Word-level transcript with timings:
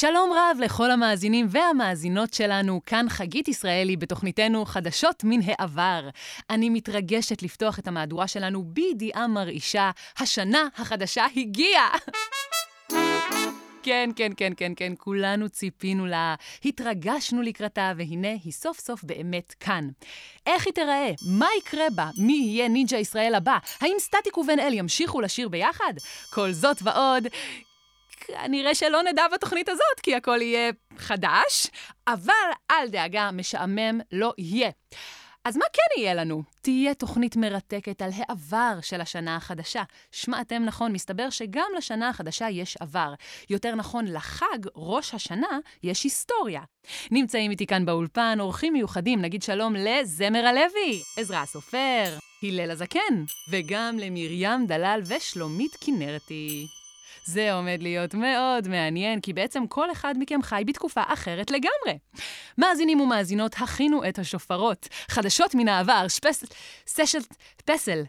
שלום 0.00 0.30
רב 0.32 0.58
לכל 0.60 0.90
המאזינים 0.90 1.46
והמאזינות 1.50 2.34
שלנו, 2.34 2.80
כאן 2.86 3.06
חגית 3.08 3.48
ישראלי 3.48 3.96
בתוכניתנו 3.96 4.64
חדשות 4.64 5.24
מן 5.24 5.40
העבר. 5.44 6.08
אני 6.50 6.70
מתרגשת 6.70 7.42
לפתוח 7.42 7.78
את 7.78 7.88
המהדורה 7.88 8.28
שלנו 8.28 8.64
בידיעה 8.64 9.26
מרעישה, 9.26 9.90
השנה 10.18 10.68
החדשה 10.76 11.26
הגיעה! 11.36 11.88
כן, 13.82 14.10
כן, 14.16 14.32
כן, 14.36 14.52
כן, 14.56 14.72
כן, 14.76 14.92
כולנו 14.98 15.48
ציפינו 15.48 16.06
לה, 16.06 16.34
התרגשנו 16.64 17.42
לקראתה, 17.42 17.92
והנה 17.96 18.32
היא 18.44 18.52
סוף 18.52 18.80
סוף 18.80 19.04
באמת 19.04 19.54
כאן. 19.60 19.88
איך 20.46 20.66
היא 20.66 20.74
תיראה? 20.74 21.10
מה 21.38 21.46
יקרה 21.58 21.90
בה? 21.94 22.10
מי 22.18 22.32
יהיה 22.32 22.68
נינג'ה 22.68 22.96
ישראל 22.96 23.34
הבא? 23.34 23.58
האם 23.80 23.96
סטטיק 23.98 24.38
ובן 24.38 24.58
אל 24.58 24.72
ימשיכו 24.72 25.20
לשיר 25.20 25.48
ביחד? 25.48 25.92
כל 26.30 26.52
זאת 26.52 26.76
ועוד. 26.82 27.26
כנראה 28.26 28.74
שלא 28.74 29.02
נדע 29.02 29.28
בתוכנית 29.34 29.68
הזאת, 29.68 30.00
כי 30.02 30.14
הכל 30.14 30.42
יהיה 30.42 30.70
חדש, 30.98 31.66
אבל 32.08 32.32
אל 32.70 32.88
דאגה, 32.88 33.30
משעמם 33.30 34.00
לא 34.12 34.32
יהיה. 34.38 34.70
אז 35.44 35.56
מה 35.56 35.64
כן 35.72 36.00
יהיה 36.00 36.14
לנו? 36.14 36.42
תהיה 36.62 36.94
תוכנית 36.94 37.36
מרתקת 37.36 38.02
על 38.02 38.10
העבר 38.14 38.78
של 38.82 39.00
השנה 39.00 39.36
החדשה. 39.36 39.82
שמעתם 40.12 40.64
נכון, 40.64 40.92
מסתבר 40.92 41.30
שגם 41.30 41.66
לשנה 41.76 42.08
החדשה 42.08 42.50
יש 42.50 42.76
עבר. 42.80 43.14
יותר 43.50 43.74
נכון, 43.74 44.06
לחג 44.06 44.58
ראש 44.76 45.14
השנה 45.14 45.58
יש 45.82 46.04
היסטוריה. 46.04 46.62
נמצאים 47.10 47.50
איתי 47.50 47.66
כאן 47.66 47.86
באולפן 47.86 48.36
אורחים 48.40 48.72
מיוחדים, 48.72 49.22
נגיד 49.22 49.42
שלום 49.42 49.74
לזמר 49.76 50.46
הלוי, 50.46 51.02
עזרא 51.16 51.38
הסופר, 51.38 52.18
הלל 52.42 52.70
הזקן, 52.70 53.24
וגם 53.50 53.98
למרים 53.98 54.66
דלל 54.66 55.00
ושלומית 55.06 55.76
כנרתי. 55.80 56.77
זה 57.28 57.52
עומד 57.52 57.78
להיות 57.80 58.14
מאוד 58.14 58.68
מעניין, 58.68 59.20
כי 59.20 59.32
בעצם 59.32 59.66
כל 59.66 59.92
אחד 59.92 60.14
מכם 60.18 60.42
חי 60.42 60.62
בתקופה 60.66 61.02
אחרת 61.06 61.50
לגמרי. 61.50 61.98
מאזינים 62.58 63.00
ומאזינות, 63.00 63.54
הכינו 63.58 64.08
את 64.08 64.18
השופרות. 64.18 64.88
חדשות 65.08 65.54
מן 65.54 65.68
העבר, 65.68 66.08
ספסל, 66.08 66.46
סשל, 66.86 67.18
ספסל, 67.62 68.02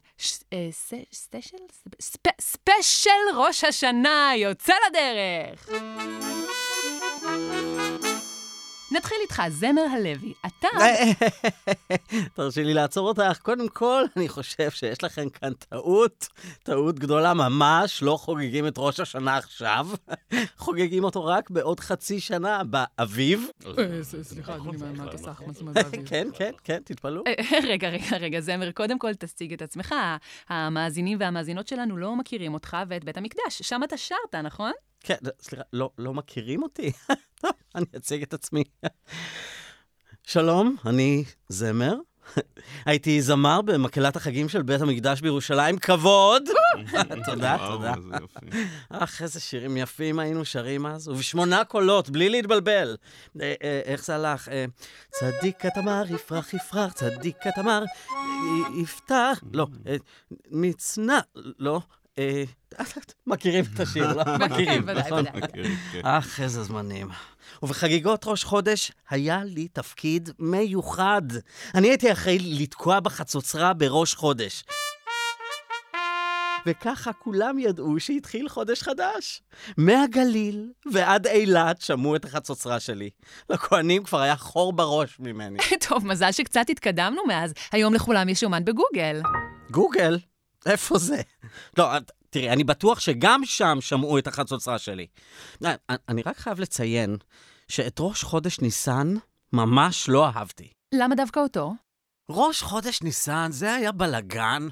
ספשל? 1.11 1.57
ספשל 2.41 3.09
ראש 3.37 3.63
השנה 3.63 4.31
יוצא 4.35 4.73
לדרך! 4.89 5.69
נתחיל 8.91 9.17
איתך, 9.21 9.41
זמר 9.49 9.81
הלוי. 9.81 10.33
אתה... 10.45 10.67
תרשי 12.35 12.63
לי 12.63 12.73
לעצור 12.73 13.07
אותך. 13.07 13.39
קודם 13.41 13.67
כל, 13.67 14.03
אני 14.17 14.29
חושב 14.29 14.71
שיש 14.71 15.03
לכם 15.03 15.29
כאן 15.29 15.53
טעות, 15.53 16.27
טעות 16.63 16.99
גדולה 16.99 17.33
ממש. 17.33 18.03
לא 18.03 18.17
חוגגים 18.17 18.67
את 18.67 18.73
ראש 18.77 18.99
השנה 18.99 19.37
עכשיו, 19.37 19.87
חוגגים 20.57 21.03
אותו 21.03 21.25
רק 21.25 21.49
בעוד 21.49 21.79
חצי 21.79 22.19
שנה, 22.19 22.61
באביב. 22.63 23.47
סליחה, 24.01 24.55
אדוני, 24.55 24.77
מה 24.77 25.05
אתה 25.05 25.17
סך? 25.17 25.41
מה 25.61 25.73
זה 25.73 25.81
אביב? 25.81 26.05
כן, 26.05 26.27
כן, 26.33 26.51
כן, 26.63 26.79
תתפלאו. 26.85 27.23
רגע, 27.63 27.89
רגע, 27.89 28.17
רגע, 28.17 28.39
זמר, 28.39 28.71
קודם 28.71 28.99
כל 28.99 29.13
תציג 29.13 29.53
את 29.53 29.61
עצמך. 29.61 29.95
המאזינים 30.49 31.17
והמאזינות 31.21 31.67
שלנו 31.67 31.97
לא 31.97 32.15
מכירים 32.15 32.53
אותך 32.53 32.77
ואת 32.87 33.03
בית 33.03 33.17
המקדש. 33.17 33.61
שם 33.61 33.81
אתה 33.83 33.97
שרת, 33.97 34.35
נכון? 34.43 34.71
כן, 34.99 35.15
סליחה, 35.41 35.63
לא, 35.73 35.89
לא 35.97 36.13
מכירים 36.13 36.63
אותי? 36.63 36.91
טוב, 37.41 37.51
אני 37.75 37.85
אציג 37.97 38.21
את 38.21 38.33
עצמי. 38.33 38.63
שלום, 40.23 40.75
אני 40.85 41.23
זמר. 41.49 41.95
הייתי 42.85 43.21
זמר 43.21 43.61
במקהלת 43.61 44.15
החגים 44.15 44.49
של 44.49 44.61
בית 44.61 44.81
המקדש 44.81 45.21
בירושלים. 45.21 45.77
כבוד! 45.77 46.43
תודה, 47.25 47.57
תודה. 47.71 47.93
אך, 48.89 49.21
איזה 49.21 49.39
שירים 49.39 49.77
יפים 49.77 50.19
היינו 50.19 50.45
שרים 50.45 50.85
אז, 50.85 51.07
ובשמונה 51.07 51.65
קולות, 51.65 52.09
בלי 52.09 52.29
להתבלבל. 52.29 52.97
אה, 53.41 53.53
אה, 53.63 53.81
איך 53.85 54.05
זה 54.05 54.15
הלך? 54.15 54.49
אה, 54.49 54.65
צדיק 55.11 55.65
התמר 55.65 56.03
יפרח 56.09 56.53
יפרח, 56.53 56.93
צדיק 56.93 57.47
התמר 57.47 57.83
יפתח, 58.81 59.43
לא, 59.53 59.67
מצנע, 60.51 61.19
לא, 61.35 61.81
מכירים 63.27 63.65
את 63.75 63.79
השיר, 63.79 64.13
לא? 64.13 64.23
מכירים, 64.45 64.89
נכון? 64.89 65.25
כן. 65.31 66.01
אך, 66.03 66.39
איזה 66.39 66.63
זמנים. 66.63 67.09
ובחגיגות 67.63 68.25
ראש 68.25 68.43
חודש 68.43 68.91
היה 69.09 69.43
לי 69.43 69.67
תפקיד 69.67 70.29
מיוחד. 70.39 71.21
אני 71.75 71.87
הייתי 71.87 72.11
אחראי 72.11 72.39
לתקוע 72.39 72.99
בחצוצרה 72.99 73.73
בראש 73.73 74.13
חודש. 74.13 74.63
וככה 76.65 77.13
כולם 77.13 77.59
ידעו 77.59 77.99
שהתחיל 77.99 78.49
חודש 78.49 78.83
חדש. 78.83 79.41
מהגליל 79.77 80.71
ועד 80.93 81.27
אילת 81.27 81.81
שמעו 81.81 82.15
את 82.15 82.25
החצוצרה 82.25 82.79
שלי. 82.79 83.09
לכהנים 83.49 84.03
כבר 84.03 84.21
היה 84.21 84.35
חור 84.35 84.73
בראש 84.73 85.19
ממני. 85.19 85.59
טוב, 85.87 86.05
מזל 86.07 86.31
שקצת 86.31 86.69
התקדמנו 86.69 87.21
מאז. 87.27 87.53
היום 87.71 87.93
לכולם 87.93 88.29
יש 88.29 88.43
יומן 88.43 88.65
בגוגל. 88.65 89.21
גוגל? 89.71 90.17
איפה 90.65 90.97
זה? 90.97 91.21
לא, 91.77 91.89
תראי, 92.29 92.49
אני 92.49 92.63
בטוח 92.63 92.99
שגם 92.99 93.41
שם 93.45 93.77
שמעו 93.81 94.17
את 94.17 94.27
החצוצרה 94.27 94.79
שלי. 94.79 95.07
אני 96.09 96.21
רק 96.25 96.37
חייב 96.37 96.59
לציין 96.59 97.17
שאת 97.67 97.95
ראש 97.99 98.23
חודש 98.23 98.59
ניסן 98.59 99.15
ממש 99.53 100.09
לא 100.09 100.25
אהבתי. 100.27 100.69
למה 100.93 101.15
דווקא 101.15 101.39
אותו? 101.39 101.73
ראש 102.29 102.61
חודש 102.61 103.01
ניסן, 103.01 103.51
זה 103.51 103.73
היה 103.73 103.91
בלגן. 103.91 104.67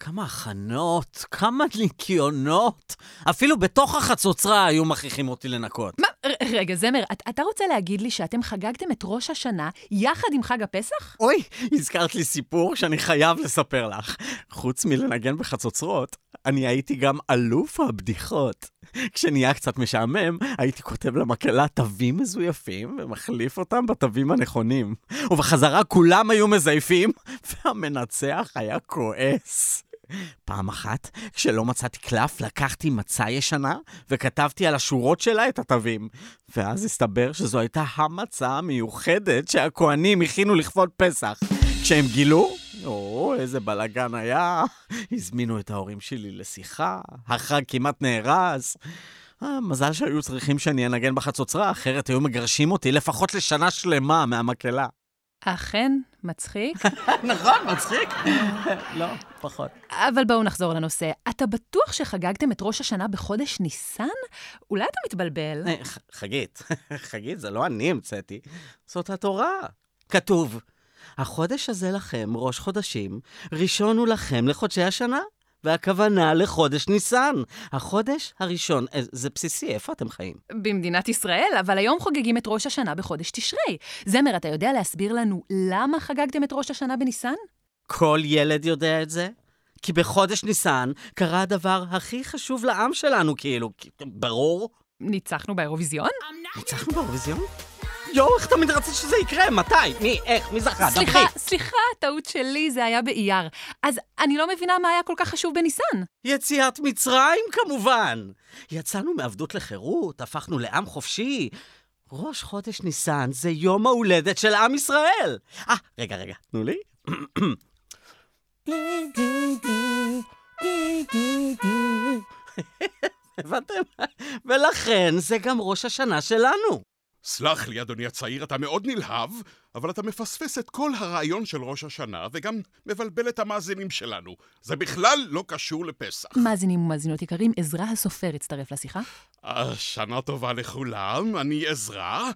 כמה 0.00 0.24
הכנות, 0.24 1.24
כמה 1.30 1.64
ניקיונות. 1.78 2.96
אפילו 3.30 3.58
בתוך 3.58 3.94
החצוצרה 3.94 4.66
היו 4.66 4.84
מכריחים 4.84 5.28
אותי 5.28 5.48
לנקות. 5.48 6.00
מה? 6.00 6.06
רגע, 6.42 6.74
זמר, 6.74 7.02
את, 7.12 7.22
אתה 7.28 7.42
רוצה 7.42 7.64
להגיד 7.66 8.00
לי 8.00 8.10
שאתם 8.10 8.42
חגגתם 8.42 8.92
את 8.92 9.00
ראש 9.04 9.30
השנה 9.30 9.70
יחד 9.90 10.28
עם 10.32 10.42
חג 10.42 10.62
הפסח? 10.62 11.16
אוי, 11.20 11.42
הזכרת 11.72 12.14
לי 12.14 12.24
סיפור 12.24 12.76
שאני 12.76 12.98
חייב 12.98 13.38
לספר 13.38 13.88
לך. 13.88 14.16
חוץ 14.50 14.84
מלנגן 14.84 15.38
בחצוצרות, 15.38 16.16
אני 16.46 16.66
הייתי 16.66 16.94
גם 16.94 17.18
אלוף 17.30 17.80
הבדיחות. 17.80 18.70
כשנהיה 19.12 19.54
קצת 19.54 19.78
משעמם, 19.78 20.38
הייתי 20.58 20.82
כותב 20.82 21.16
למקהלה 21.16 21.68
תווים 21.68 22.16
מזויפים 22.16 22.98
ומחליף 23.02 23.58
אותם 23.58 23.86
בתווים 23.86 24.30
הנכונים. 24.30 24.94
ובחזרה 25.30 25.84
כולם 25.84 26.30
היו 26.30 26.48
מזייפים, 26.48 27.10
והמנצח 27.64 28.52
היה 28.54 28.78
כועס. 28.80 29.84
פעם 30.44 30.68
אחת, 30.68 31.10
כשלא 31.32 31.64
מצאתי 31.64 31.98
קלף, 31.98 32.40
לקחתי 32.40 32.90
מצה 32.90 33.30
ישנה 33.30 33.76
וכתבתי 34.10 34.66
על 34.66 34.74
השורות 34.74 35.20
שלה 35.20 35.48
את 35.48 35.58
התווים. 35.58 36.08
ואז 36.56 36.84
הסתבר 36.84 37.32
שזו 37.32 37.58
הייתה 37.58 37.84
המצה 37.94 38.48
המיוחדת 38.48 39.48
שהכוהנים 39.48 40.22
הכינו 40.22 40.54
לכבוד 40.54 40.90
פסח. 40.96 41.40
כשהם 41.82 42.04
גילו, 42.06 42.50
או, 42.84 43.34
איזה 43.38 43.60
בלאגן 43.60 44.14
היה. 44.14 44.64
הזמינו 45.12 45.60
את 45.60 45.70
ההורים 45.70 46.00
שלי 46.00 46.30
לשיחה, 46.30 47.00
החג 47.28 47.62
כמעט 47.68 48.02
נהרס. 48.02 48.76
מזל 49.42 49.92
שהיו 49.92 50.22
צריכים 50.22 50.58
שאני 50.58 50.86
אנגן 50.86 51.14
בחצוצרה, 51.14 51.70
אחרת 51.70 52.08
היו 52.08 52.20
מגרשים 52.20 52.72
אותי 52.72 52.92
לפחות 52.92 53.34
לשנה 53.34 53.70
שלמה 53.70 54.26
מהמקהלה. 54.26 54.86
אכן, 55.44 55.92
מצחיק. 56.24 56.76
נכון, 57.32 57.72
מצחיק. 57.72 58.08
לא, 58.98 59.06
פחות. 59.40 59.70
אבל 59.90 60.24
בואו 60.24 60.42
נחזור 60.42 60.72
לנושא. 60.72 61.10
אתה 61.30 61.46
בטוח 61.46 61.92
שחגגתם 61.92 62.52
את 62.52 62.58
ראש 62.62 62.80
השנה 62.80 63.08
בחודש 63.08 63.60
ניסן? 63.60 64.04
אולי 64.70 64.84
אתה 64.84 64.98
מתבלבל. 65.06 65.62
אה, 65.66 65.74
חגית, 66.12 66.62
חגית, 67.10 67.40
זה 67.40 67.50
לא 67.50 67.66
אני 67.66 67.90
המצאתי, 67.90 68.40
זאת 68.86 69.10
התורה. 69.10 69.52
כתוב, 70.08 70.60
החודש 71.18 71.68
הזה 71.68 71.90
לכם, 71.90 72.36
ראש 72.36 72.58
חודשים, 72.58 73.20
ראשון 73.52 73.98
הוא 73.98 74.08
לכם 74.08 74.48
לחודשי 74.48 74.82
השנה. 74.82 75.20
והכוונה 75.64 76.34
לחודש 76.34 76.88
ניסן. 76.88 77.34
החודש 77.72 78.34
הראשון, 78.40 78.86
אה, 78.94 79.00
זה 79.12 79.28
בסיסי, 79.34 79.66
איפה 79.66 79.92
אתם 79.92 80.08
חיים? 80.08 80.34
במדינת 80.52 81.08
ישראל, 81.08 81.50
אבל 81.60 81.78
היום 81.78 82.00
חוגגים 82.00 82.36
את 82.36 82.44
ראש 82.46 82.66
השנה 82.66 82.94
בחודש 82.94 83.30
תשרי. 83.30 83.76
זמר, 84.06 84.36
אתה 84.36 84.48
יודע 84.48 84.72
להסביר 84.72 85.12
לנו 85.12 85.42
למה 85.50 86.00
חגגתם 86.00 86.44
את 86.44 86.52
ראש 86.52 86.70
השנה 86.70 86.96
בניסן? 86.96 87.34
כל 87.86 88.20
ילד 88.24 88.64
יודע 88.64 89.02
את 89.02 89.10
זה. 89.10 89.28
כי 89.82 89.92
בחודש 89.92 90.44
ניסן 90.44 90.92
קרה 91.14 91.42
הדבר 91.42 91.84
הכי 91.90 92.24
חשוב 92.24 92.64
לעם 92.64 92.94
שלנו, 92.94 93.34
כאילו, 93.36 93.70
ברור. 94.06 94.70
ניצחנו 95.00 95.56
באירוויזיון? 95.56 96.08
ניצחנו 96.56 96.92
באירוויזיון? 96.92 97.40
יואו, 98.14 98.38
איך 98.38 98.46
תמיד 98.46 98.70
רצית 98.70 98.94
שזה 98.94 99.16
יקרה? 99.16 99.50
מתי? 99.50 99.74
מי? 100.00 100.18
איך? 100.24 100.52
מי 100.52 100.60
זכה? 100.60 100.90
סליחה, 100.90 101.18
דברי. 101.18 101.38
סליחה, 101.38 101.76
טעות 101.98 102.26
שלי, 102.26 102.70
זה 102.70 102.84
היה 102.84 103.02
באייר. 103.02 103.48
אז 103.82 104.00
אני 104.18 104.36
לא 104.36 104.48
מבינה 104.48 104.78
מה 104.78 104.88
היה 104.88 105.02
כל 105.02 105.14
כך 105.16 105.28
חשוב 105.28 105.54
בניסן. 105.54 106.02
יציאת 106.24 106.80
מצרים, 106.80 107.44
כמובן. 107.52 108.30
יצאנו 108.70 109.14
מעבדות 109.14 109.54
לחירות, 109.54 110.20
הפכנו 110.20 110.58
לעם 110.58 110.86
חופשי. 110.86 111.48
ראש 112.12 112.42
חודש 112.42 112.82
ניסן 112.82 113.32
זה 113.32 113.50
יום 113.50 113.86
ההולדת 113.86 114.38
של 114.38 114.54
עם 114.54 114.74
ישראל. 114.74 115.38
אה, 115.68 115.74
רגע, 115.98 116.16
רגע, 116.16 116.34
תנו 116.50 116.64
לי. 116.64 116.76
הבנתם? 123.38 123.74
ולכן 124.44 125.14
זה 125.18 125.38
גם 125.38 125.60
ראש 125.60 125.84
השנה 125.84 126.20
שלנו. 126.20 126.91
סלח 127.24 127.68
לי, 127.68 127.82
אדוני 127.82 128.06
הצעיר, 128.06 128.44
אתה 128.44 128.58
מאוד 128.58 128.86
נלהב, 128.86 129.30
אבל 129.74 129.90
אתה 129.90 130.02
מפספס 130.02 130.58
את 130.58 130.70
כל 130.70 130.90
הרעיון 130.98 131.46
של 131.46 131.64
ראש 131.64 131.84
השנה, 131.84 132.26
וגם 132.32 132.60
מבלבל 132.86 133.28
את 133.28 133.38
המאזינים 133.38 133.90
שלנו. 133.90 134.36
זה 134.62 134.76
בכלל 134.76 135.18
לא 135.28 135.44
קשור 135.46 135.86
לפסח. 135.86 136.28
מאזינים 136.36 136.80
ומאזינות 136.80 137.22
יקרים, 137.22 137.52
עזרא 137.56 137.84
הסופר 137.92 138.30
הצטרף 138.34 138.72
לשיחה. 138.72 139.00
שנה 139.74 140.20
טובה 140.20 140.52
לכולם, 140.52 141.36
אני 141.36 141.66
עזרא. 141.66 142.30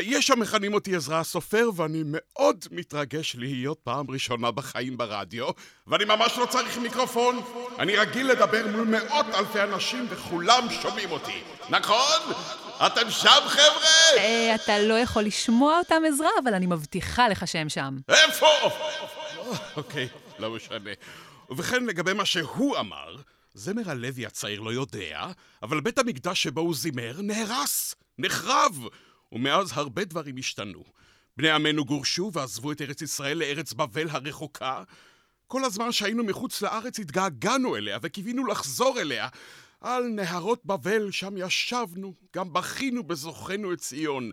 יש 0.00 0.30
המכנים 0.30 0.74
אותי 0.74 0.96
עזרא 0.96 1.20
הסופר, 1.20 1.68
ואני 1.76 2.02
מאוד 2.06 2.64
מתרגש 2.70 3.36
להיות 3.36 3.78
פעם 3.84 4.10
ראשונה 4.10 4.50
בחיים 4.50 4.96
ברדיו, 4.96 5.48
ואני 5.86 6.04
ממש 6.04 6.38
לא 6.38 6.46
צריך 6.46 6.78
מיקרופון. 6.78 7.40
אני 7.78 7.96
רגיל 7.96 8.30
לדבר 8.30 8.66
מול 8.76 8.88
מאות 8.88 9.26
אלפי 9.34 9.62
אנשים, 9.62 10.06
וכולם 10.10 10.66
שומעים 10.82 11.10
אותי. 11.10 11.42
נכון? 11.70 12.32
אתם 12.86 13.10
שם, 13.10 13.40
חבר'ה? 13.46 14.18
אה, 14.18 14.54
אתה 14.54 14.78
לא 14.78 14.94
יכול 14.94 15.22
לשמוע 15.22 15.78
אותם, 15.78 16.02
עזרא, 16.08 16.28
אבל 16.42 16.54
אני 16.54 16.66
מבטיחה 16.66 17.28
לך 17.28 17.48
שהם 17.48 17.68
שם. 17.68 17.96
איפה? 18.08 18.46
אוקיי, 19.76 20.08
לא 20.38 20.50
משנה. 20.50 20.90
ובכן, 21.50 21.84
לגבי 21.84 22.12
מה 22.12 22.24
שהוא 22.24 22.78
אמר, 22.78 23.16
זמר 23.54 23.90
הלוי 23.90 24.26
הצעיר 24.26 24.60
לא 24.60 24.72
יודע, 24.72 25.26
אבל 25.62 25.80
בית 25.80 25.98
המקדש 25.98 26.42
שבו 26.42 26.60
הוא 26.60 26.74
זימר 26.74 27.12
נהרס, 27.18 27.94
נחרב, 28.18 28.78
ומאז 29.32 29.70
הרבה 29.74 30.04
דברים 30.04 30.36
השתנו. 30.38 30.84
בני 31.36 31.50
עמנו 31.50 31.84
גורשו 31.84 32.30
ועזבו 32.32 32.72
את 32.72 32.82
ארץ 32.82 33.02
ישראל 33.02 33.38
לארץ 33.38 33.72
בבל 33.72 34.08
הרחוקה. 34.10 34.82
כל 35.46 35.64
הזמן 35.64 35.92
שהיינו 35.92 36.24
מחוץ 36.24 36.62
לארץ 36.62 36.98
התגעגענו 36.98 37.76
אליה 37.76 37.98
וקיווינו 38.02 38.46
לחזור 38.46 39.00
אליה. 39.00 39.28
על 39.82 40.08
נהרות 40.08 40.66
בבל 40.66 41.10
שם 41.10 41.34
ישבנו, 41.36 42.14
גם 42.36 42.52
בכינו 42.52 43.02
בזוכנו 43.02 43.72
את 43.72 43.78
ציון. 43.78 44.30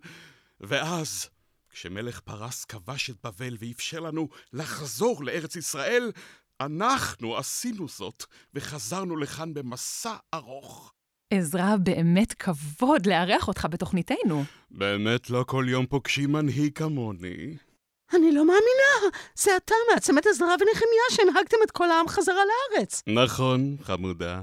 ואז, 0.62 1.30
כשמלך 1.70 2.20
פרס 2.20 2.66
כבש 2.66 3.10
את 3.10 3.16
בבל 3.24 3.58
ואפשר 3.60 4.00
לנו 4.00 4.28
לחזור 4.54 5.24
לארץ 5.24 5.56
ישראל, 5.56 6.12
אנחנו 6.62 7.38
עשינו 7.38 7.88
זאת 7.88 8.26
וחזרנו 8.54 9.18
לכאן 9.18 9.54
במסע 9.54 10.16
ארוך. 10.34 10.94
עזרא, 11.34 11.76
באמת 11.84 12.34
כבוד 12.34 13.06
לארח 13.06 13.48
אותך 13.48 13.68
בתוכניתנו. 13.72 14.44
באמת 14.72 15.30
לא 15.30 15.44
כל 15.48 15.66
יום 15.68 15.86
פוגשים 15.86 16.32
מנהיג 16.32 16.78
כמוני. 16.78 17.58
אני 18.14 18.32
לא 18.32 18.46
מאמינה! 18.46 19.18
זה 19.36 19.52
אתה 19.58 19.74
מעצמת 19.94 20.26
עזרא 20.26 20.48
ונחמיה 20.48 21.04
שהנהגתם 21.12 21.58
את 21.66 21.72
כל 21.72 21.92
העם 21.92 22.08
חזרה 22.08 22.42
לארץ. 22.76 23.04
נכון, 23.08 23.76
חמודה. 23.84 24.42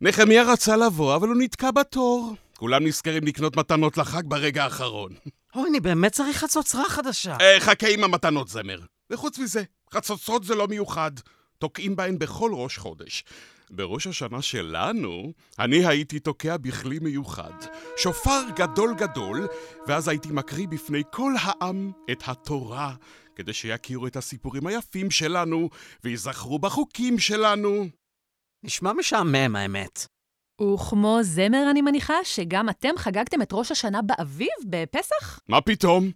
נחמיה 0.00 0.42
רצה 0.52 0.76
לבוא, 0.76 1.16
אבל 1.16 1.28
הוא 1.28 1.36
נתקע 1.36 1.70
בתור. 1.70 2.34
כולם 2.56 2.86
נזכרים 2.86 3.24
לקנות 3.24 3.56
מתנות 3.56 3.98
לחג 3.98 4.22
ברגע 4.26 4.64
האחרון. 4.64 5.12
אוי, 5.54 5.70
אני 5.70 5.80
באמת 5.80 6.12
צריך 6.12 6.36
חצוצרה 6.36 6.84
חדשה. 6.88 7.36
אה, 7.40 7.60
חכה 7.60 7.88
עם 7.88 8.04
המתנות 8.04 8.48
זמר. 8.48 8.80
וחוץ 9.10 9.38
מזה, 9.38 9.62
חצוצרות 9.94 10.44
זה 10.44 10.54
לא 10.54 10.68
מיוחד. 10.68 11.10
תוקעים 11.58 11.96
בהן 11.96 12.18
בכל 12.18 12.50
ראש 12.54 12.78
חודש. 12.78 13.24
בראש 13.70 14.06
השנה 14.06 14.42
שלנו, 14.42 15.32
אני 15.58 15.86
הייתי 15.86 16.18
תוקע 16.18 16.56
בכלי 16.56 16.98
מיוחד, 16.98 17.52
שופר 17.96 18.40
גדול 18.56 18.94
גדול, 18.94 19.46
ואז 19.86 20.08
הייתי 20.08 20.28
מקריא 20.32 20.68
בפני 20.68 21.02
כל 21.10 21.32
העם 21.40 21.92
את 22.10 22.22
התורה, 22.26 22.94
כדי 23.36 23.52
שיכירו 23.52 24.06
את 24.06 24.16
הסיפורים 24.16 24.66
היפים 24.66 25.10
שלנו, 25.10 25.68
וייזכרו 26.04 26.58
בחוקים 26.58 27.18
שלנו. 27.18 27.86
נשמע 28.62 28.92
משעמם, 28.92 29.56
האמת. 29.56 30.06
וכמו 30.74 31.18
זמר, 31.22 31.70
אני 31.70 31.82
מניחה 31.82 32.14
שגם 32.24 32.68
אתם 32.68 32.88
חגגתם 32.98 33.42
את 33.42 33.48
ראש 33.52 33.70
השנה 33.72 34.02
באביב, 34.02 34.48
בפסח? 34.66 35.40
מה 35.48 35.60
פתאום? 35.60 36.10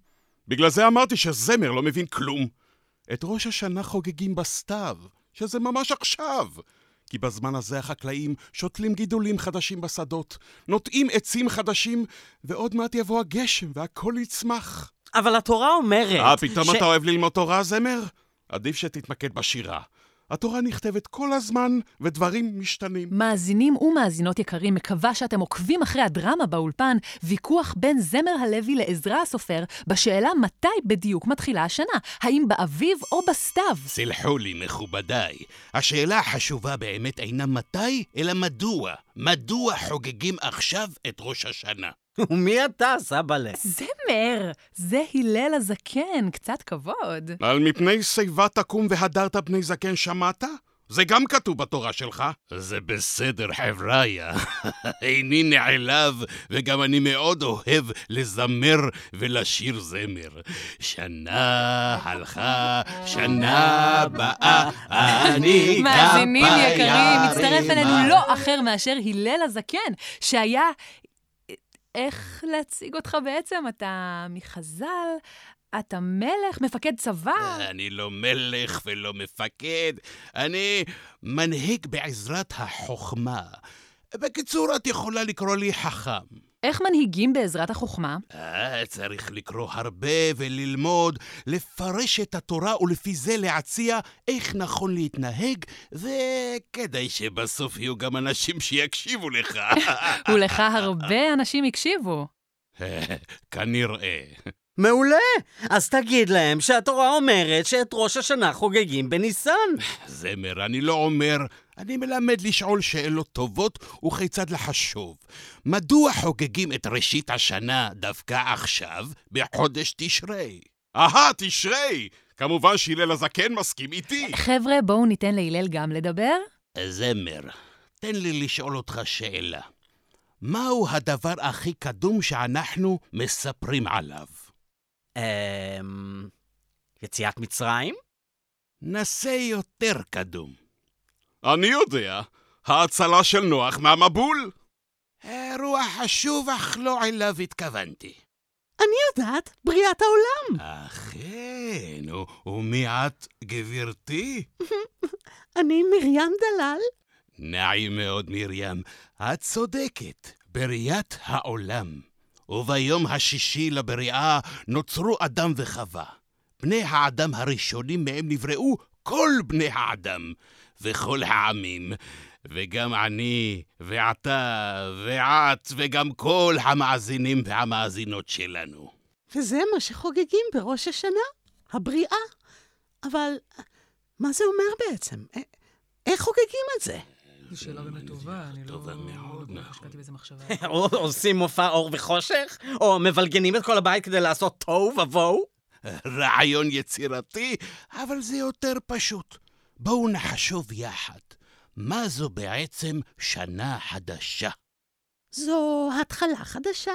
בגלל 0.49 0.71
זה 0.71 0.87
אמרתי 0.87 1.17
שזמר 1.17 1.71
לא 1.71 1.83
מבין 1.83 2.07
כלום. 2.07 2.47
את 3.13 3.21
ראש 3.25 3.47
השנה 3.47 3.83
חוגגים 3.83 4.35
בסתיו, 4.35 4.97
שזה 5.33 5.59
ממש 5.61 5.93
עכשיו. 5.93 6.47
כי 7.11 7.19
בזמן 7.19 7.55
הזה 7.55 7.79
החקלאים 7.79 8.35
שותלים 8.53 8.95
גידולים 8.95 9.39
חדשים 9.39 9.81
בשדות, 9.81 10.39
נוטעים 10.69 11.07
עצים 11.13 11.49
חדשים, 11.49 12.05
ועוד 12.45 12.75
מעט 12.75 12.95
יבוא 12.95 13.21
הגשם 13.21 13.71
והכל 13.75 14.15
יצמח. 14.23 14.91
אבל 15.15 15.37
התורה 15.37 15.75
אומרת... 15.75 16.21
אה, 16.21 16.37
פתאום 16.37 16.65
ש- 16.65 16.75
אתה 16.77 16.85
אוהב 16.85 17.05
ללמוד 17.05 17.33
תורה, 17.33 17.63
זמר? 17.63 18.01
עדיף 18.49 18.77
שתתמקד 18.77 19.35
בשירה. 19.35 19.81
התורה 20.31 20.61
נכתבת 20.61 21.07
כל 21.07 21.33
הזמן, 21.33 21.79
ודברים 22.01 22.61
משתנים. 22.61 23.09
מאזינים 23.13 23.77
ומאזינות 23.77 24.39
יקרים, 24.39 24.75
מקווה 24.75 25.15
שאתם 25.15 25.41
עוקבים 25.41 25.83
אחרי 25.83 26.03
הדרמה 26.03 26.47
באולפן, 26.47 26.97
ויכוח 27.23 27.75
בין 27.77 28.01
זמר 28.01 28.35
הלוי 28.43 28.75
לעזרא 28.75 29.21
הסופר, 29.23 29.65
בשאלה 29.87 30.31
מתי 30.41 30.69
בדיוק 30.85 31.27
מתחילה 31.27 31.65
השנה, 31.65 31.99
האם 32.23 32.45
באביב 32.49 32.99
או 33.13 33.21
בסתיו. 33.29 33.77
סלחו 33.87 34.39
לי, 34.39 34.65
מכובדיי. 34.65 35.37
השאלה 35.75 36.19
החשובה 36.19 36.77
באמת 36.77 37.21
אינה 37.21 37.47
מתי, 37.47 38.05
אלא 38.17 38.35
מדוע. 38.35 38.95
מדוע 39.17 39.77
חוגגים 39.89 40.37
עכשיו 40.41 40.89
את 41.09 41.17
ראש 41.21 41.47
השנה? 41.47 41.91
ומי 42.31 42.65
אתה, 42.65 42.95
סבאלה? 42.99 43.53
זמר, 43.63 44.51
זה 44.75 45.03
הלל 45.15 45.55
הזקן, 45.55 46.31
קצת 46.33 46.63
כבוד. 46.63 47.31
על 47.43 47.59
מפני 47.59 48.03
שיבה 48.03 48.49
תקום 48.49 48.87
והדרת 48.91 49.37
פני 49.47 49.63
זקן 49.63 49.97
שמעת? 49.97 50.45
זה 50.91 51.05
גם 51.05 51.25
כתוב 51.27 51.59
בתורה 51.59 51.93
שלך. 51.93 52.25
זה 52.55 52.81
בסדר, 52.81 53.47
חבריה. 53.53 54.33
איני 55.03 55.43
נעלב, 55.51 56.15
וגם 56.51 56.83
אני 56.83 56.99
מאוד 56.99 57.43
אוהב 57.43 57.85
לזמר 58.11 58.77
ולשיר 59.13 59.81
זמר. 59.81 60.41
שנה 60.81 61.99
הלכה, 62.03 62.83
שנה 63.07 64.05
באה, 64.13 64.71
אני 64.91 65.81
מאזינים 65.85 66.47
כפה 66.47 66.57
יקרים, 66.57 67.31
מצטרף. 67.31 67.71
אלינו 67.71 68.09
לא 68.09 68.35
אחר 68.35 68.61
מאשר 68.61 68.97
הלל 69.07 69.41
הזקן, 69.45 69.93
שהיה... 70.21 70.65
איך 71.95 72.45
להציג 72.47 72.95
אותך 72.95 73.17
בעצם? 73.25 73.65
אתה 73.69 74.27
מחז"ל, 74.31 75.17
אתה 75.79 76.01
מלך, 76.01 76.61
מפקד 76.61 76.93
צבא. 76.97 77.57
אני 77.71 77.91
לא 77.91 78.11
מלך 78.11 78.81
ולא 78.87 79.15
מפקד, 79.15 79.93
אני 80.35 80.85
מנהיג 81.23 81.87
בעזרת 81.87 82.53
החוכמה. 82.57 83.43
בקיצור, 84.15 84.77
את 84.77 84.87
יכולה 84.87 85.25
לקרוא 85.25 85.57
לי 85.57 85.73
חכם. 85.73 86.50
איך 86.63 86.81
מנהיגים 86.83 87.33
בעזרת 87.33 87.71
החוכמה? 87.71 88.17
אה, 88.35 88.87
צריך 88.87 89.31
לקרוא 89.33 89.69
הרבה 89.73 90.09
וללמוד, 90.37 91.19
לפרש 91.47 92.21
את 92.21 92.35
התורה 92.35 92.83
ולפי 92.83 93.15
זה 93.15 93.37
להציע 93.37 93.99
איך 94.29 94.55
נכון 94.55 94.95
להתנהג, 94.95 95.65
וכדאי 95.93 97.09
שבסוף 97.09 97.79
יהיו 97.79 97.97
גם 97.97 98.17
אנשים 98.17 98.61
שיקשיבו 98.61 99.31
לך. 99.31 99.59
ולך 100.35 100.61
הרבה 100.61 101.33
אנשים 101.33 101.65
הקשיבו. 101.65 102.27
כנראה. 103.51 104.25
מעולה! 104.81 105.17
אז 105.71 105.89
תגיד 105.89 106.29
להם 106.29 106.61
שהתורה 106.61 107.17
אומרת 107.17 107.67
שאת 107.67 107.89
ראש 107.93 108.17
השנה 108.17 108.53
חוגגים 108.53 109.11
בניסן. 109.11 109.71
זמר, 110.07 110.65
אני 110.65 110.81
לא 110.81 110.93
אומר, 110.93 111.37
אני 111.79 111.97
מלמד 111.97 112.41
לשאול 112.41 112.81
שאלות 112.81 113.29
טובות 113.33 113.79
וכיצד 114.05 114.51
לחשוב. 114.51 115.17
מדוע 115.67 116.13
חוגגים 116.13 116.73
את 116.73 116.87
ראשית 116.87 117.31
השנה 117.31 117.89
דווקא 117.95 118.43
עכשיו, 118.47 119.07
בחודש 119.33 119.95
תשרי? 119.97 120.61
אהה, 120.97 121.31
תשרי! 121.37 122.09
כמובן 122.37 122.77
שהלל 122.77 123.11
הזקן 123.13 123.53
מסכים 123.53 123.93
איתי. 123.93 124.33
חבר'ה, 124.37 124.83
בואו 124.85 125.07
ניתן 125.07 125.35
להלל 125.35 125.69
גם 125.69 125.93
לדבר. 125.93 126.37
זמר, 126.89 127.41
תן 128.01 128.15
לי 128.15 128.43
לשאול 128.43 128.77
אותך 128.77 129.01
שאלה. 129.05 129.61
מהו 130.43 130.87
הדבר 130.91 131.35
הכי 131.41 131.73
קדום 131.73 132.23
שאנחנו 132.23 132.99
מספרים 133.13 133.87
עליו? 133.87 134.27
אמ... 135.17 136.29
יציאת 137.03 137.39
מצרים? 137.41 137.95
נסה 138.83 139.31
יותר 139.31 140.03
קדום. 140.11 140.55
אני 141.45 141.67
יודע, 141.67 142.21
ההצלה 142.67 143.25
של 143.25 143.41
נוח 143.41 143.79
מהמבול. 143.79 144.51
אירוע 145.25 145.83
חשוב, 145.99 146.49
אך 146.49 146.77
לא 146.81 147.05
אליו 147.05 147.35
התכוונתי. 147.43 148.15
אני 148.81 148.97
יודעת, 149.09 149.51
בריאת 149.65 150.03
העולם. 150.03 150.67
אכן, 150.67 152.15
ומי 152.47 152.87
את, 152.89 153.27
גברתי? 153.45 154.45
אני 155.59 155.83
מרים 155.83 156.33
דלל. 156.41 156.79
נעים 157.39 157.97
מאוד, 157.97 158.31
מרים. 158.31 158.83
את 159.23 159.41
צודקת, 159.41 160.29
בריאת 160.47 161.15
העולם. 161.23 162.10
וביום 162.51 163.07
השישי 163.07 163.71
לבריאה 163.71 164.41
נוצרו 164.69 165.17
אדם 165.21 165.53
וחווה. 165.57 166.05
בני 166.63 166.83
האדם 166.83 167.35
הראשונים 167.35 168.05
מהם 168.05 168.29
נבראו 168.29 168.77
כל 169.03 169.31
בני 169.47 169.69
האדם, 169.73 170.33
וכל 170.81 171.23
העמים. 171.23 171.93
וגם 172.51 172.95
אני, 172.95 173.63
ואתה, 173.81 174.93
ואת, 175.07 175.69
וגם 175.77 176.13
כל 176.13 176.57
המאזינים 176.63 177.43
והמאזינות 177.45 178.29
שלנו. 178.29 178.91
וזה 179.35 179.59
מה 179.75 179.81
שחוגגים 179.81 180.47
בראש 180.55 180.89
השנה, 180.89 181.27
הבריאה. 181.73 182.17
אבל 183.05 183.33
מה 184.19 184.33
זה 184.33 184.45
אומר 184.45 184.75
בעצם? 184.79 185.17
איך 186.07 186.21
חוגגים 186.21 186.67
את 186.77 186.85
זה? 186.85 186.99
זו 187.51 187.57
שאלה 187.57 187.83
באמת 187.83 188.07
טובה, 188.07 188.45
אני 188.51 188.65
לא... 188.65 188.69
טובה 188.69 188.95
מאוד, 188.95 189.51
לא 189.51 189.61
נכון. 189.61 189.71
השקעתי 189.71 189.99
בזה 189.99 190.13
מחשבה. 190.13 190.45
עושים 190.93 191.37
מופע 191.37 191.69
אור 191.69 191.91
וחושך? 191.93 192.59
או 192.81 192.99
מבלגנים 192.99 193.57
את 193.57 193.65
כל 193.65 193.77
הבית 193.79 194.05
כדי 194.05 194.21
לעשות 194.21 194.61
תוהו 194.61 194.93
ובוהו? 195.01 195.45
רעיון 196.07 196.69
יצירתי, 196.71 197.57
אבל 197.93 198.21
זה 198.21 198.37
יותר 198.37 198.73
פשוט. 198.87 199.39
בואו 199.79 200.09
נחשוב 200.09 200.73
יחד. 200.73 201.19
מה 201.77 202.09
זו 202.09 202.29
בעצם 202.29 203.01
שנה 203.19 203.79
חדשה? 203.81 204.51
זו 205.33 205.91
התחלה 206.01 206.45
חדשה? 206.45 206.93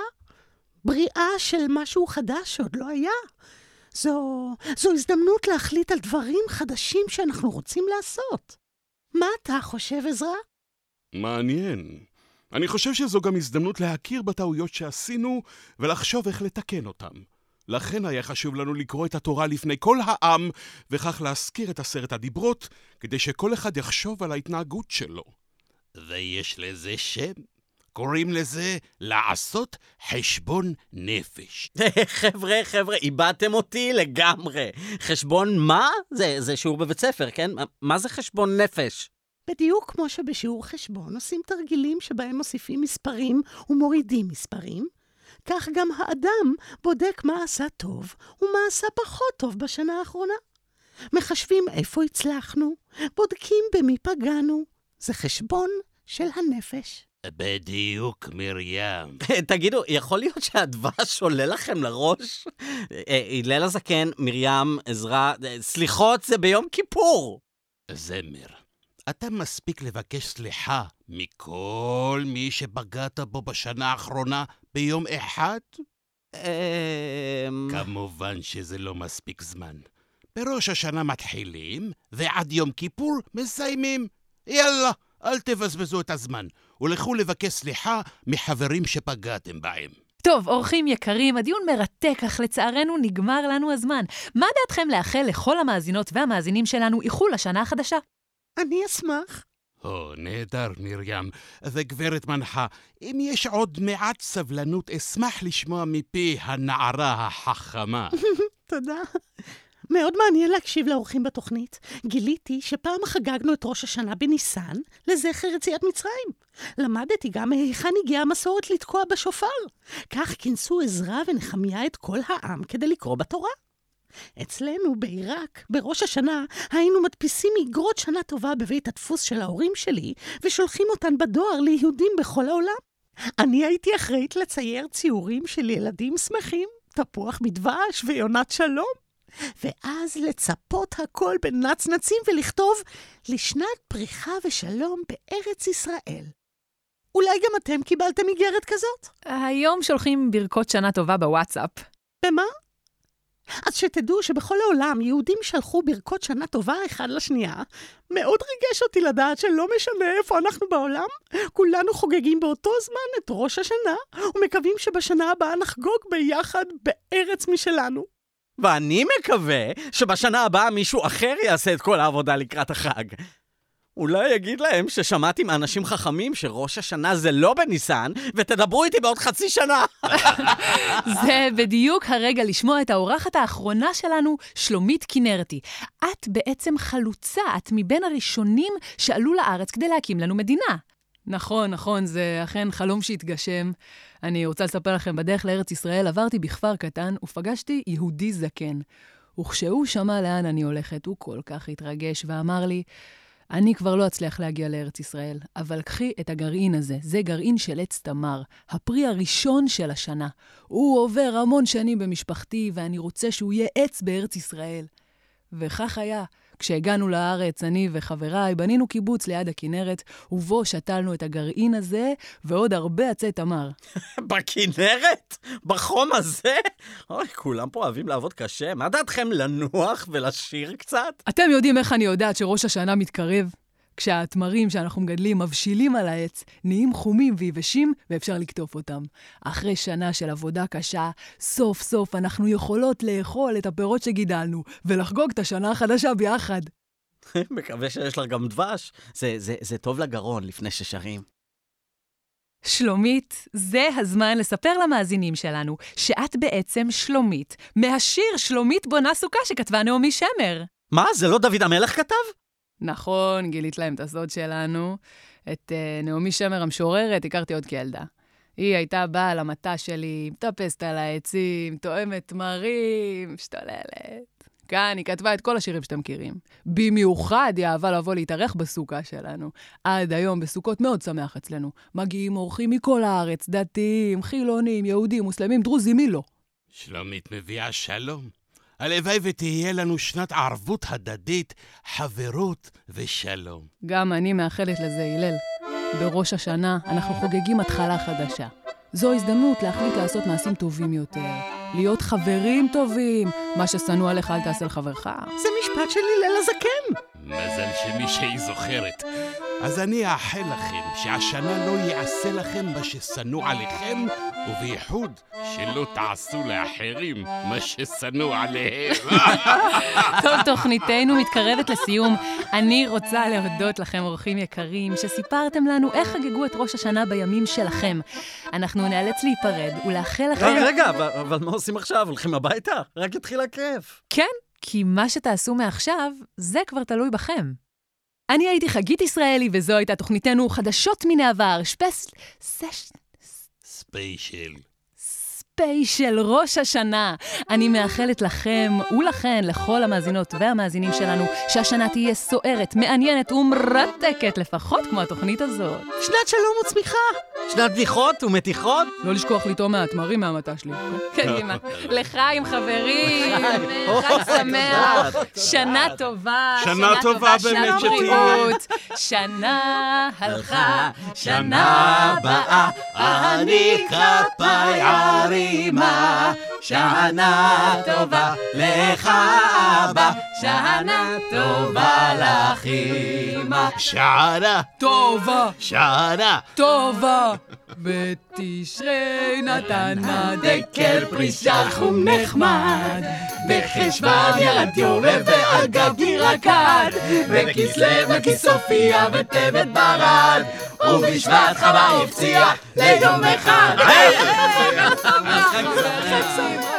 בריאה 0.86 1.30
של 1.38 1.66
משהו 1.70 2.08
חדש 2.08 2.56
שעוד 2.56 2.76
לא 2.76 2.88
היה? 2.88 3.12
זו, 3.94 4.50
זו 4.78 4.92
הזדמנות 4.92 5.48
להחליט 5.48 5.92
על 5.92 6.00
דברים 6.00 6.46
חדשים 6.50 7.06
שאנחנו 7.10 7.50
רוצים 7.50 7.86
לעשות. 7.96 8.65
מה 9.20 9.26
אתה 9.42 9.60
חושב, 9.62 10.02
עזרא? 10.10 10.28
מעניין. 11.16 12.00
אני 12.54 12.68
חושב 12.68 12.94
שזו 12.94 13.22
גם 13.22 13.36
הזדמנות 13.36 13.80
להכיר 13.80 14.22
בטעויות 14.22 14.74
שעשינו 14.74 15.42
ולחשוב 15.80 16.28
איך 16.28 16.42
לתקן 16.42 16.86
אותן. 16.86 17.22
לכן 17.68 18.06
היה 18.06 18.24
חשוב 18.24 18.56
לנו 18.56 18.74
לקרוא 18.74 19.06
את 19.06 19.16
התורה 19.16 19.48
לפני 19.48 19.76
כל 19.80 19.98
העם, 20.06 20.50
וכך 20.92 21.22
להזכיר 21.22 21.72
את 21.72 21.80
עשרת 21.80 22.12
הדיברות, 22.12 22.70
כדי 23.00 23.20
שכל 23.20 23.54
אחד 23.54 23.78
יחשוב 23.78 24.24
על 24.24 24.32
ההתנהגות 24.32 24.92
שלו. 24.92 25.24
ויש 26.08 26.60
לזה 26.60 26.98
שם. 26.98 27.32
קוראים 27.96 28.30
לזה 28.30 28.78
לעשות 29.00 29.78
חשבון 30.10 30.74
נפש. 30.94 31.72
חבר'ה, 32.22 32.60
חבר'ה, 32.64 32.96
איבדתם 32.96 33.54
אותי 33.54 33.94
לגמרי. 33.94 34.70
חשבון 35.00 35.60
מה? 35.60 35.90
זה, 36.12 36.36
זה 36.40 36.58
שיעור 36.58 36.78
בבית 36.78 37.00
ספר, 37.00 37.32
כן? 37.32 37.52
מה 37.82 37.98
זה 37.98 38.10
חשבון 38.10 38.58
נפש? 38.58 39.10
בדיוק 39.50 39.92
כמו 39.92 40.10
שבשיעור 40.10 40.66
חשבון 40.66 41.16
עושים 41.16 41.42
תרגילים 41.46 41.98
שבהם 42.02 42.38
מוסיפים 42.38 42.82
מספרים 42.82 43.42
ומורידים 43.70 44.28
מספרים, 44.28 44.88
כך 45.46 45.70
גם 45.74 45.88
האדם 45.98 46.54
בודק 46.84 47.22
מה 47.24 47.44
עשה 47.44 47.66
טוב 47.78 48.16
ומה 48.42 48.60
עשה 48.68 48.88
פחות 48.96 49.34
טוב 49.38 49.60
בשנה 49.60 49.94
האחרונה. 50.00 50.34
מחשבים 51.14 51.64
איפה 51.72 52.04
הצלחנו, 52.04 52.76
בודקים 53.16 53.64
במי 53.76 53.98
פגענו. 53.98 54.64
זה 55.00 55.14
חשבון 55.14 55.70
של 56.06 56.28
הנפש. 56.36 57.06
בדיוק, 57.36 58.30
מרים. 58.34 59.18
תגידו, 59.48 59.84
יכול 59.88 60.20
להיות 60.20 60.44
שהדבש 60.44 61.22
עולה 61.22 61.46
לכם 61.46 61.84
לראש? 61.84 62.48
אה, 63.08 63.40
הלל 63.44 63.64
הזקן, 63.64 64.10
מרים, 64.20 64.78
עזרא, 64.86 65.34
אה, 65.46 65.58
סליחות 65.62 66.24
זה 66.24 66.38
ביום 66.38 66.68
כיפור. 66.72 67.42
זמר, 67.92 68.48
אתה 69.10 69.30
מספיק 69.30 69.82
לבקש 69.82 70.26
סליחה 70.26 70.84
מכל 71.10 72.24
מי 72.26 72.52
שפגעת 72.52 73.20
בו 73.20 73.42
בשנה 73.42 73.92
האחרונה 73.92 74.44
ביום 74.74 75.08
אחד? 75.08 75.60
אמ... 76.36 77.68
כמובן 77.72 78.42
שזה 78.42 78.78
לא 78.78 78.96
מספיק 78.96 79.42
זמן. 79.42 79.76
בראש 80.36 80.70
השנה 80.70 81.04
מתחילים, 81.04 81.92
ועד 82.12 82.52
יום 82.52 82.72
כיפור 82.72 83.20
מסיימים. 83.34 84.08
יאללה, 84.48 84.92
אל 85.26 85.40
תבזבזו 85.40 86.02
את 86.02 86.10
הזמן, 86.10 86.48
ולכו 86.82 87.14
לבקש 87.14 87.54
סליחה 87.54 88.02
מחברים 88.28 88.86
שפגעתם 88.86 89.62
בהם. 89.62 89.92
טוב, 90.24 90.48
אורחים 90.48 90.88
יקרים, 90.88 91.38
הדיון 91.38 91.62
מרתק, 91.66 92.24
אך 92.26 92.40
לצערנו 92.40 92.98
נגמר 93.02 93.48
לנו 93.48 93.72
הזמן. 93.72 94.06
מה 94.36 94.46
דעתכם 94.62 94.88
לאחל 94.92 95.24
לכל 95.28 95.60
המאזינות 95.60 96.10
והמאזינים 96.14 96.66
שלנו 96.66 97.02
איחול 97.02 97.32
לשנה 97.34 97.62
החדשה? 97.62 97.98
אני 98.58 98.86
אשמח. 98.86 99.44
או, 99.84 100.14
נהדר, 100.18 100.68
מרים. 100.78 101.30
וגברת 101.64 102.28
מנחה, 102.28 102.66
אם 103.02 103.18
יש 103.22 103.48
עוד 103.48 103.78
מעט 103.82 104.22
סבלנות, 104.22 104.90
אשמח 104.90 105.44
לשמוע 105.44 105.86
מפי 105.86 106.38
הנערה 106.42 107.28
החכמה. 107.28 108.10
תודה. 108.70 109.02
מאוד 109.90 110.14
מעניין 110.18 110.52
להקשיב 110.52 110.88
לאורחים 110.88 111.24
בתוכנית. 111.24 111.80
גיליתי 112.06 112.62
שפעם 112.62 113.06
חגגנו 113.06 113.54
את 113.54 113.66
ראש 113.66 113.84
השנה 113.84 114.16
בניסן 114.16 114.76
לזכר 115.08 115.48
יציאת 115.48 115.84
מצרים. 115.90 116.30
למדתי 116.78 117.30
גם 117.30 117.50
מהיכן 117.50 117.90
הגיעה 118.04 118.22
המסורת 118.22 118.70
לתקוע 118.70 119.04
בשופר. 119.12 119.48
כך 120.10 120.34
כינסו 120.38 120.82
עזרא 120.82 121.22
ונחמיה 121.28 121.86
את 121.86 121.96
כל 121.96 122.20
העם 122.28 122.64
כדי 122.64 122.88
לקרוא 122.88 123.16
בתורה. 123.16 123.50
אצלנו 124.42 124.96
בעיראק, 125.00 125.64
בראש 125.70 126.04
השנה, 126.04 126.46
היינו 126.72 127.02
מדפיסים 127.02 127.52
איגרות 127.60 127.98
שנה 127.98 128.24
טובה 128.24 128.56
בבית 128.56 128.88
הדפוס 128.88 129.22
של 129.22 129.42
ההורים 129.42 129.72
שלי, 129.76 130.14
ושולחים 130.44 130.88
אותן 130.90 131.18
בדואר 131.18 131.60
ליהודים 131.62 132.12
בכל 132.20 132.50
העולם. 132.50 132.76
אני 133.40 133.66
הייתי 133.66 133.96
אחראית 133.96 134.36
לצייר 134.36 134.88
ציורים 134.88 135.48
של 135.48 135.70
ילדים 135.70 136.18
שמחים, 136.18 136.70
תפוח 136.90 137.40
בדבש 137.42 138.04
ויונת 138.08 138.52
שלום. 138.52 139.05
ואז 139.64 140.16
לצפות 140.16 140.96
הכל 140.98 141.36
בנצנצים 141.42 142.18
ולכתוב 142.28 142.82
לשנת 143.30 143.80
פריחה 143.88 144.32
ושלום 144.44 145.02
בארץ 145.10 145.68
ישראל. 145.68 146.26
אולי 147.16 147.40
גם 147.44 147.52
אתם 147.58 147.84
קיבלתם 147.84 148.24
איגרת 148.30 148.66
כזאת? 148.66 149.08
היום 149.26 149.84
שולחים 149.84 150.32
ברכות 150.32 150.70
שנה 150.70 150.92
טובה 150.92 151.18
בוואטסאפ. 151.18 151.70
במה? 152.26 152.44
אז 153.68 153.76
שתדעו 153.76 154.24
שבכל 154.24 154.56
העולם 154.64 155.02
יהודים 155.02 155.38
שלחו 155.42 155.82
ברכות 155.82 156.24
שנה 156.24 156.48
טובה 156.48 156.76
אחד 156.86 157.10
לשנייה. 157.10 157.54
מאוד 158.12 158.40
ריגש 158.42 158.84
אותי 158.84 159.02
לדעת 159.02 159.38
שלא 159.38 159.68
משנה 159.76 160.12
איפה 160.18 160.38
אנחנו 160.38 160.68
בעולם, 160.70 161.08
כולנו 161.54 161.94
חוגגים 161.94 162.40
באותו 162.40 162.70
זמן 162.86 163.24
את 163.24 163.30
ראש 163.30 163.60
השנה, 163.60 164.26
ומקווים 164.36 164.74
שבשנה 164.78 165.32
הבאה 165.32 165.56
נחגוג 165.56 166.00
ביחד 166.12 166.66
בארץ 166.84 167.48
משלנו. 167.48 168.15
ואני 168.60 169.04
מקווה 169.20 169.72
שבשנה 169.92 170.44
הבאה 170.44 170.70
מישהו 170.70 171.06
אחר 171.06 171.34
יעשה 171.46 171.74
את 171.74 171.82
כל 171.82 172.00
העבודה 172.00 172.36
לקראת 172.36 172.72
החג. 172.72 173.06
אולי 173.98 174.34
יגיד 174.34 174.62
להם 174.62 174.90
ששמעתי 174.90 175.44
מאנשים 175.44 175.86
חכמים 175.86 176.36
שראש 176.36 176.78
השנה 176.78 177.16
זה 177.16 177.32
לא 177.32 177.54
בניסן, 177.54 178.12
ותדברו 178.36 178.84
איתי 178.84 179.00
בעוד 179.00 179.18
חצי 179.18 179.50
שנה. 179.50 179.86
זה 181.26 181.48
בדיוק 181.56 182.06
הרגע 182.10 182.44
לשמוע 182.44 182.82
את 182.82 182.90
האורחת 182.90 183.36
האחרונה 183.36 183.94
שלנו, 183.94 184.38
שלומית 184.56 185.06
כנרתי. 185.08 185.60
את 186.04 186.28
בעצם 186.28 186.78
חלוצה, 186.78 187.42
את 187.58 187.70
מבין 187.72 188.04
הראשונים 188.04 188.74
שעלו 188.98 189.34
לארץ 189.34 189.72
כדי 189.72 189.88
להקים 189.88 190.20
לנו 190.20 190.36
מדינה. 190.36 190.76
נכון, 191.28 191.72
נכון, 191.72 192.06
זה 192.06 192.42
אכן 192.44 192.72
חלום 192.72 193.02
שהתגשם. 193.02 193.72
אני 194.24 194.46
רוצה 194.46 194.64
לספר 194.64 194.96
לכם, 194.96 195.16
בדרך 195.16 195.46
לארץ 195.46 195.72
ישראל 195.72 196.08
עברתי 196.08 196.40
בכפר 196.40 196.76
קטן 196.76 197.16
ופגשתי 197.24 197.84
יהודי 197.88 198.34
זקן. 198.34 198.80
וכשהוא 199.40 199.86
שמע 199.86 200.22
לאן 200.22 200.46
אני 200.46 200.62
הולכת, 200.62 201.06
הוא 201.06 201.16
כל 201.20 201.40
כך 201.46 201.70
התרגש 201.70 202.26
ואמר 202.28 202.66
לי, 202.66 202.84
אני 203.52 203.76
כבר 203.76 203.96
לא 203.96 204.08
אצליח 204.08 204.40
להגיע 204.40 204.70
לארץ 204.70 205.00
ישראל, 205.00 205.40
אבל 205.56 205.82
קחי 205.82 206.12
את 206.20 206.30
הגרעין 206.30 206.76
הזה, 206.76 206.98
זה 207.02 207.22
גרעין 207.22 207.58
של 207.58 207.80
עץ 207.80 208.00
תמר, 208.04 208.42
הפרי 208.70 209.06
הראשון 209.06 209.68
של 209.68 209.92
השנה. 209.92 210.28
הוא 210.68 211.00
עובר 211.00 211.34
המון 211.42 211.66
שנים 211.66 212.00
במשפחתי, 212.00 212.72
ואני 212.74 212.98
רוצה 212.98 213.32
שהוא 213.32 213.54
יהיה 213.54 213.68
עץ 213.76 214.02
בארץ 214.02 214.36
ישראל. 214.36 214.86
וכך 215.54 215.98
היה. 215.98 216.24
כשהגענו 216.60 217.08
לארץ, 217.08 217.64
אני 217.64 217.90
וחבריי 217.92 218.56
בנינו 218.56 218.88
קיבוץ 218.88 219.28
ליד 219.28 219.50
הכנרת, 219.50 220.04
ובו 220.32 220.66
שתלנו 220.66 221.14
את 221.14 221.24
הגרעין 221.24 221.74
הזה 221.74 222.14
ועוד 222.44 222.74
הרבה 222.74 223.10
עצי 223.10 223.32
תמר. 223.32 223.70
בכנרת? 224.30 225.38
בחום 225.66 226.14
הזה? 226.14 226.56
אוי, 227.10 227.28
כולם 227.28 227.70
פה 227.70 227.80
אוהבים 227.84 228.08
לעבוד 228.08 228.34
קשה. 228.34 228.76
מה 228.76 228.90
דעתכם 228.90 229.28
לנוח 229.32 230.08
ולשיר 230.12 230.76
קצת? 230.76 231.24
אתם 231.30 231.44
יודעים 231.52 231.78
איך 231.78 231.94
אני 231.94 232.04
יודעת 232.04 232.38
שראש 232.38 232.66
השנה 232.66 232.96
מתקרב? 232.96 233.65
כשהתמרים 233.98 234.70
שאנחנו 234.70 235.02
מגדלים 235.02 235.40
מבשילים 235.40 235.96
על 235.96 236.08
העץ, 236.08 236.44
נהיים 236.64 236.94
חומים 236.94 237.36
ויבשים 237.38 237.94
ואפשר 238.10 238.38
לקטוף 238.38 238.76
אותם. 238.76 239.04
אחרי 239.46 239.76
שנה 239.76 240.14
של 240.14 240.30
עבודה 240.30 240.68
קשה, 240.68 241.12
סוף 241.40 241.82
סוף 241.82 242.16
אנחנו 242.16 242.48
יכולות 242.48 243.04
לאכול 243.04 243.58
את 243.58 243.66
הפירות 243.66 244.04
שגידלנו 244.04 244.64
ולחגוג 244.86 245.32
את 245.34 245.40
השנה 245.40 245.72
החדשה 245.72 246.14
ביחד. 246.14 246.62
מקווה 247.52 247.90
שיש 247.90 248.18
לך 248.18 248.26
גם 248.28 248.48
דבש. 248.48 248.92
זה, 249.14 249.36
זה, 249.38 249.56
זה 249.62 249.78
טוב 249.78 250.00
לגרון 250.00 250.44
לפני 250.44 250.72
ששרים. 250.72 251.22
שלומית, 252.66 253.48
זה 253.54 253.88
הזמן 253.98 254.38
לספר 254.38 254.74
למאזינים 254.84 255.36
שלנו 255.36 255.78
שאת 255.96 256.36
בעצם 256.36 256.92
שלומית, 256.92 257.58
מהשיר 257.76 258.38
שלומית 258.38 258.88
בונה 258.88 259.14
סוכה 259.14 259.40
שכתבה 259.46 259.84
נעמי 259.84 260.12
שמר. 260.12 260.64
מה, 260.92 261.06
זה 261.14 261.28
לא 261.28 261.38
דוד 261.38 261.64
המלך 261.64 261.96
כתב? 261.96 262.45
נכון, 262.82 263.52
גילית 263.52 263.78
להם 263.78 263.96
את 263.96 264.00
הסוד 264.00 264.30
שלנו. 264.30 264.98
את 265.52 265.72
uh, 265.72 266.06
נעמי 266.06 266.32
שמר 266.32 266.62
המשוררת 266.62 267.26
הכרתי 267.26 267.54
עוד 267.54 267.66
כילדה. 267.66 268.04
היא 268.58 268.76
הייתה 268.76 269.08
באה 269.08 269.36
למטע 269.36 269.78
שלי, 269.78 270.30
מטפסת 270.34 270.84
על 270.84 270.98
העצים, 270.98 271.78
תואמת 271.78 272.28
תמרים, 272.28 273.34
משתוללת. 273.34 274.36
כאן 274.68 274.94
היא 274.98 275.06
כתבה 275.06 275.34
את 275.34 275.42
כל 275.42 275.58
השירים 275.58 275.84
שאתם 275.84 276.00
מכירים. 276.00 276.34
במיוחד 276.66 277.54
היא 277.58 277.66
אהבה 277.66 277.92
לבוא 277.92 278.16
להתארח 278.16 278.54
בסוכה 278.54 279.04
שלנו. 279.04 279.52
עד 279.84 280.14
היום 280.14 280.40
בסוכות 280.40 280.82
מאוד 280.82 281.02
שמח 281.02 281.38
אצלנו. 281.38 281.72
מגיעים 281.96 282.38
אורחים 282.38 282.70
מכל 282.70 283.04
הארץ, 283.04 283.50
דתיים, 283.50 284.24
חילונים, 284.24 284.86
יהודים, 284.86 285.24
מוסלמים, 285.24 285.62
דרוזים, 285.62 285.98
מי 285.98 286.08
לא? 286.08 286.22
שלומית 286.70 287.32
מביאה 287.32 287.72
שלום. 287.72 288.30
הלוואי 288.80 289.20
ותהיה 289.22 289.74
לנו 289.74 289.98
שנת 289.98 290.32
ערבות 290.32 290.86
הדדית, 290.90 291.54
חברות 291.86 292.70
ושלום. 292.90 293.64
גם 293.86 294.14
אני 294.14 294.34
מאחלת 294.34 294.80
לזה, 294.80 295.16
הלל. 295.18 295.36
בראש 296.00 296.34
השנה 296.34 296.78
אנחנו 296.88 297.14
חוגגים 297.14 297.60
התחלה 297.60 297.98
חדשה. 298.06 298.48
זו 298.94 299.14
הזדמנות 299.14 299.64
להחליט 299.64 299.94
לעשות 299.98 300.26
מעשים 300.28 300.56
טובים 300.56 300.94
יותר. 300.94 301.20
להיות 301.76 302.02
חברים 302.02 302.68
טובים. 302.74 303.28
מה 303.56 303.68
ששנוא 303.68 304.12
עליך 304.12 304.32
אל 304.32 304.44
תעשה 304.44 304.66
לחברך. 304.66 305.04
זה 305.44 305.50
משפט 305.62 305.92
של 305.92 306.00
הלל 306.00 306.36
הזקן. 306.40 307.02
מזל 307.26 307.68
שמישהי 307.84 308.38
זוכרת. 308.38 309.04
אז 309.62 309.80
אני 309.80 310.06
אאחל 310.06 310.40
לכם 310.40 311.04
שהשנה 311.04 311.66
לא 311.66 311.72
יעשה 311.72 312.32
לכם 312.32 312.66
מה 312.66 312.84
ששנוא 312.84 313.48
עליכם, 313.48 314.06
ובייחוד 314.50 315.20
שלא 315.56 315.86
תעשו 315.94 316.44
לאחרים 316.48 317.22
מה 317.24 317.62
ששנוא 317.62 318.36
עליהם. 318.36 318.94
טוב, 320.24 320.42
תוכניתנו 320.46 321.16
מתקרבת 321.16 321.70
לסיום. 321.70 322.16
אני 322.54 322.88
רוצה 322.88 323.30
להודות 323.30 323.80
לכם, 323.80 324.00
אורחים 324.04 324.38
יקרים, 324.38 324.94
שסיפרתם 324.96 325.66
לנו 325.66 325.94
איך 325.94 326.08
חגגו 326.08 326.46
את 326.46 326.52
ראש 326.56 326.76
השנה 326.76 327.06
בימים 327.06 327.46
שלכם. 327.46 328.00
אנחנו 328.54 328.88
נאלץ 328.88 329.24
להיפרד 329.24 329.74
ולאחל 329.86 330.30
לכם... 330.32 330.46
רגע, 330.46 330.66
רגע, 330.66 330.90
אבל, 330.90 331.10
אבל 331.22 331.38
מה 331.46 331.52
עושים 331.52 331.78
עכשיו? 331.78 332.08
הולכים 332.08 332.34
הביתה? 332.34 332.82
רק 332.98 333.16
התחיל 333.16 333.40
הכיף. 333.40 334.02
כן, 334.10 334.24
כי 334.68 334.84
מה 334.84 335.10
שתעשו 335.10 335.56
מעכשיו, 335.56 336.12
זה 336.38 336.60
כבר 336.68 336.84
תלוי 336.84 337.10
בכם. 337.10 337.52
אני 338.30 338.48
הייתי 338.48 338.70
חגית 338.70 339.02
ישראלי, 339.02 339.50
וזו 339.52 339.74
הייתה 339.74 339.96
תוכניתנו 339.96 340.50
חדשות 340.50 341.06
מן 341.08 341.20
העבר, 341.20 341.60
שפס... 341.64 342.08
סש... 342.42 342.92
ספיישל. 343.66 344.52
ספיישל 344.98 346.20
ראש 346.20 346.58
השנה. 346.58 347.16
אני 347.50 347.68
מאחלת 347.68 348.22
לכם 348.22 348.72
ולכן, 348.92 349.44
לכל 349.44 349.84
המאזינות 349.84 350.34
והמאזינים 350.40 350.94
שלנו, 350.94 351.26
שהשנה 351.50 351.90
תהיה 351.90 352.14
סוערת, 352.14 352.76
מעניינת 352.76 353.32
ומרתקת, 353.32 354.38
לפחות 354.38 354.86
כמו 354.90 355.02
התוכנית 355.02 355.42
הזאת. 355.42 355.82
שנת 355.82 356.28
שלום 356.28 356.54
וצמיחה. 356.66 356.98
שנת 357.52 357.72
בדיחות 357.72 358.24
ומתיחות? 358.24 358.88
לא 359.04 359.14
לשכוח 359.14 359.46
לטעום 359.46 359.72
מהתמרים 359.72 360.20
מהמטע 360.20 360.54
שלי. 360.58 360.72
קדימה. 361.16 361.56
לחיים, 361.90 362.46
חברים. 362.46 363.46
חג 364.02 364.18
שמח. 364.38 365.16
שנה 365.52 365.88
טובה. 365.98 366.58
שנה 366.64 366.90
טובה 367.02 367.36
באמת 367.44 367.66
שנה 367.66 367.80
שתהיה. 367.80 368.36
בריאות. 368.36 368.68
שנה 368.96 370.10
הלכה, 370.20 370.90
שנה 371.16 372.16
באה. 372.24 372.70
אני 372.96 373.86
כפיי 373.88 374.82
ערימה, 374.82 376.34
שנה 376.62 377.76
טובה 377.86 378.34
לך 378.54 379.10
אבא, 379.90 380.12
שנה 380.42 381.18
טובה 381.32 382.14
לך 382.20 382.66
אמא. 382.66 383.70
שערה, 383.78 384.62
טובה, 384.80 385.50
שערה. 385.60 386.40
טובה. 386.56 387.34
בתשרי 387.78 389.42
נתנה 389.44 390.34
דקל 390.42 391.06
פרישה 391.06 391.64
חום 391.72 392.10
נחמד. 392.10 393.04
בחשוון 393.50 394.40
ירד 394.40 394.78
יורה 394.78 395.18
ועל 395.26 395.68
גגי 395.68 396.18
רקד. 396.18 396.92
בכסלו 397.30 398.10
וכסופיה 398.10 399.08
וטבת 399.14 399.68
ברד. 399.68 400.44
ובשבט 400.90 401.58
חווה 401.58 402.02
הפציע 402.04 402.46
ליום 402.76 403.24
אחד. 403.24 403.76
חג 403.78 404.92
שמח. 406.36 406.75